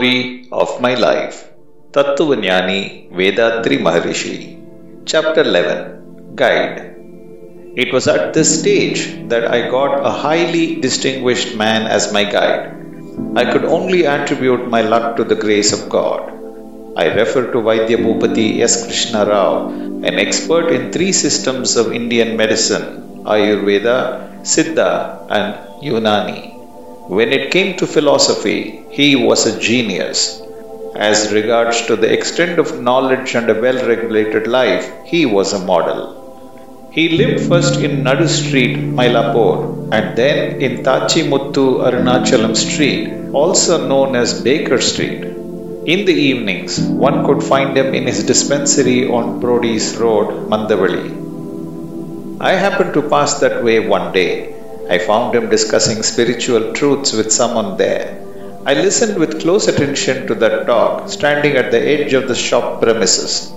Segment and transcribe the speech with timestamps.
[0.00, 1.38] Story of My Life
[1.94, 4.36] Tattvanyani Vethathiri Maharishi
[5.10, 6.78] Chapter 11 Guide
[7.82, 9.00] It was at this stage
[9.32, 12.62] that I got a highly distinguished man as my guide.
[13.40, 16.22] I could only attribute my luck to the grace of God.
[16.96, 18.84] I refer to Vaidya Bhupati S.
[18.86, 19.68] Krishna Rao,
[20.08, 22.86] an expert in three systems of Indian medicine
[23.34, 23.98] Ayurveda,
[24.54, 24.90] Siddha,
[25.28, 25.50] and
[25.92, 26.59] Unani.
[27.18, 30.40] When it came to philosophy, he was a genius.
[30.94, 35.58] As regards to the extent of knowledge and a well regulated life, he was a
[35.58, 36.00] model.
[36.92, 43.88] He lived first in Nadu Street, Mylapore, and then in Tachi Muttu Arunachalam Street, also
[43.88, 45.24] known as Baker Street.
[45.94, 51.08] In the evenings, one could find him in his dispensary on Brodie's Road, Mandaveli.
[52.40, 54.59] I happened to pass that way one day.
[54.94, 58.06] I found him discussing spiritual truths with someone there.
[58.66, 62.82] I listened with close attention to that talk, standing at the edge of the shop
[62.82, 63.52] premises.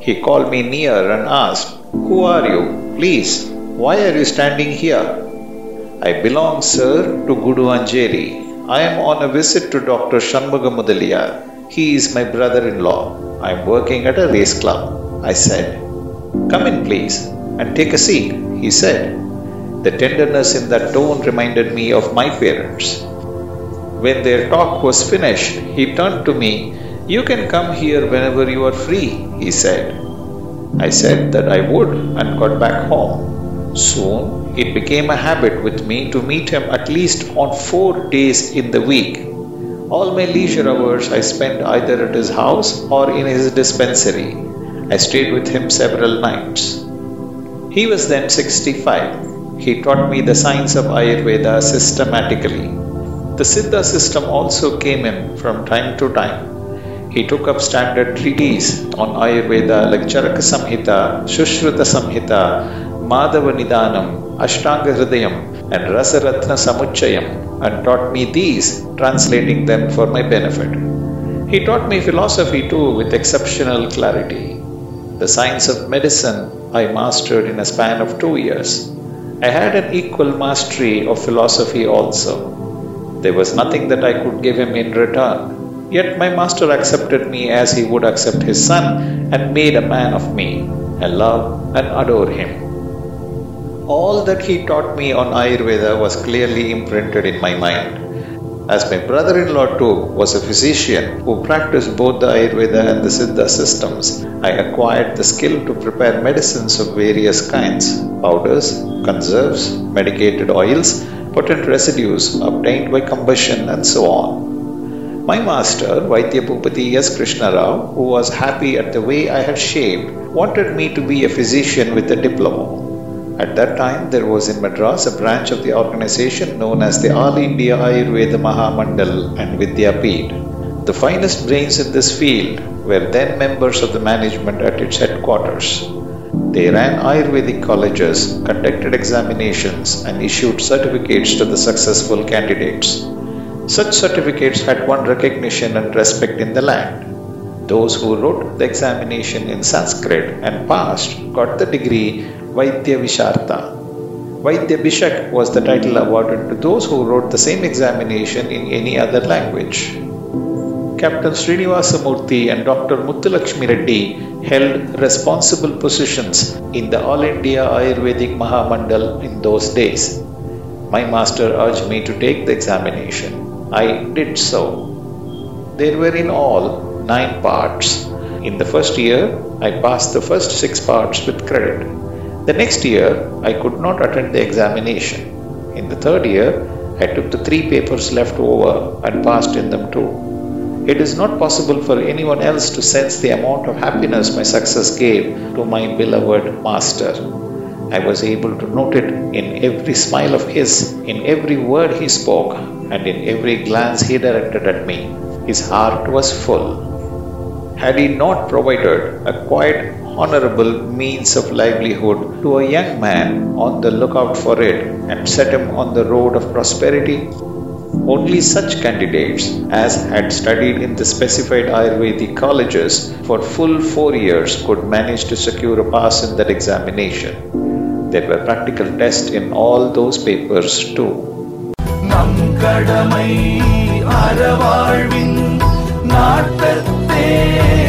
[0.00, 2.94] He called me near and asked, Who are you?
[2.96, 3.46] Please,
[3.82, 5.04] why are you standing here?
[6.02, 8.68] I belong, sir, to Gudu Anjeri.
[8.68, 10.18] I am on a visit to Dr.
[10.18, 11.70] Shanmuga.
[11.70, 13.40] He is my brother in law.
[13.40, 15.24] I am working at a race club.
[15.24, 15.80] I said,
[16.52, 19.26] Come in, please, and take a seat, he said.
[19.86, 23.02] The tenderness in that tone reminded me of my parents.
[24.04, 26.74] When their talk was finished, he turned to me.
[27.06, 29.94] You can come here whenever you are free, he said.
[30.80, 33.76] I said that I would and got back home.
[33.76, 38.50] Soon it became a habit with me to meet him at least on four days
[38.50, 39.18] in the week.
[39.88, 44.34] All my leisure hours I spent either at his house or in his dispensary.
[44.90, 46.84] I stayed with him several nights.
[47.70, 49.35] He was then 65.
[49.58, 52.68] He taught me the science of Ayurveda systematically.
[53.36, 57.10] The Siddha system also came in from time to time.
[57.10, 62.42] He took up standard treatises on Ayurveda like Charaka Samhita, Sushruta Samhita,
[63.12, 65.36] Madhava Nidanam, Ashtanga Hridayam,
[65.72, 70.72] and Rasaratna Samuchayam and taught me these, translating them for my benefit.
[71.50, 74.60] He taught me philosophy too with exceptional clarity.
[75.18, 78.90] The science of medicine I mastered in a span of two years.
[79.42, 83.20] I had an equal mastery of philosophy also.
[83.20, 85.90] There was nothing that I could give him in return.
[85.90, 90.14] Yet my master accepted me as he would accept his son and made a man
[90.14, 90.62] of me.
[91.00, 92.62] I love and adore him.
[93.86, 98.05] All that he taught me on Ayurveda was clearly imprinted in my mind.
[98.68, 103.04] As my brother in law too was a physician who practiced both the Ayurveda and
[103.04, 109.78] the Siddha systems, I acquired the skill to prepare medicines of various kinds powders, conserves,
[109.78, 115.26] medicated oils, potent residues obtained by combustion, and so on.
[115.26, 117.16] My master, Vaidya Bhupati S.
[117.16, 120.10] Krishna Rao, who was happy at the way I had shaved,
[120.40, 122.95] wanted me to be a physician with a diploma.
[123.38, 127.14] At that time, there was in Madras a branch of the organization known as the
[127.14, 130.86] All India Ayurveda Mahamandal and Vidyapeeth.
[130.86, 135.86] The finest brains in this field were then members of the management at its headquarters.
[136.54, 143.04] They ran Ayurvedic colleges, conducted examinations, and issued certificates to the successful candidates.
[143.66, 147.15] Such certificates had won recognition and respect in the land.
[147.66, 152.24] Those who wrote the examination in Sanskrit and passed got the degree
[152.56, 153.58] Vaidya Visharta.
[154.44, 158.98] Vaidya Bhishak was the title awarded to those who wrote the same examination in any
[158.98, 159.78] other language.
[161.02, 162.98] Captain Srinivasamurthy and Dr.
[162.98, 164.02] Muthulakshmi Reddy
[164.50, 170.20] held responsible positions in the All India Ayurvedic Mahamandal in those days.
[170.90, 173.74] My master urged me to take the examination.
[173.74, 175.74] I did so.
[175.76, 178.04] There were in all nine parts.
[178.48, 179.20] In the first year,
[179.60, 181.80] I passed the first six parts with credit.
[182.46, 183.08] The next year,
[183.42, 185.20] I could not attend the examination.
[185.76, 186.50] In the third year,
[187.00, 190.08] I took the three papers left over and passed in them too.
[190.86, 194.96] It is not possible for anyone else to sense the amount of happiness my success
[194.96, 195.24] gave
[195.56, 197.12] to my beloved master.
[197.92, 202.08] I was able to note it in every smile of his, in every word he
[202.08, 204.98] spoke, and in every glance he directed at me.
[205.46, 206.95] His heart was full.
[207.76, 209.92] Had he not provided a quite
[210.22, 215.52] honorable means of livelihood to a young man on the lookout for it and set
[215.52, 217.28] him on the road of prosperity,
[218.14, 224.62] only such candidates as had studied in the specified Ayurvedic colleges for full four years
[224.64, 228.10] could manage to secure a pass in that examination.
[228.10, 231.12] There were practical tests in all those papers too.
[237.26, 237.85] Yeah.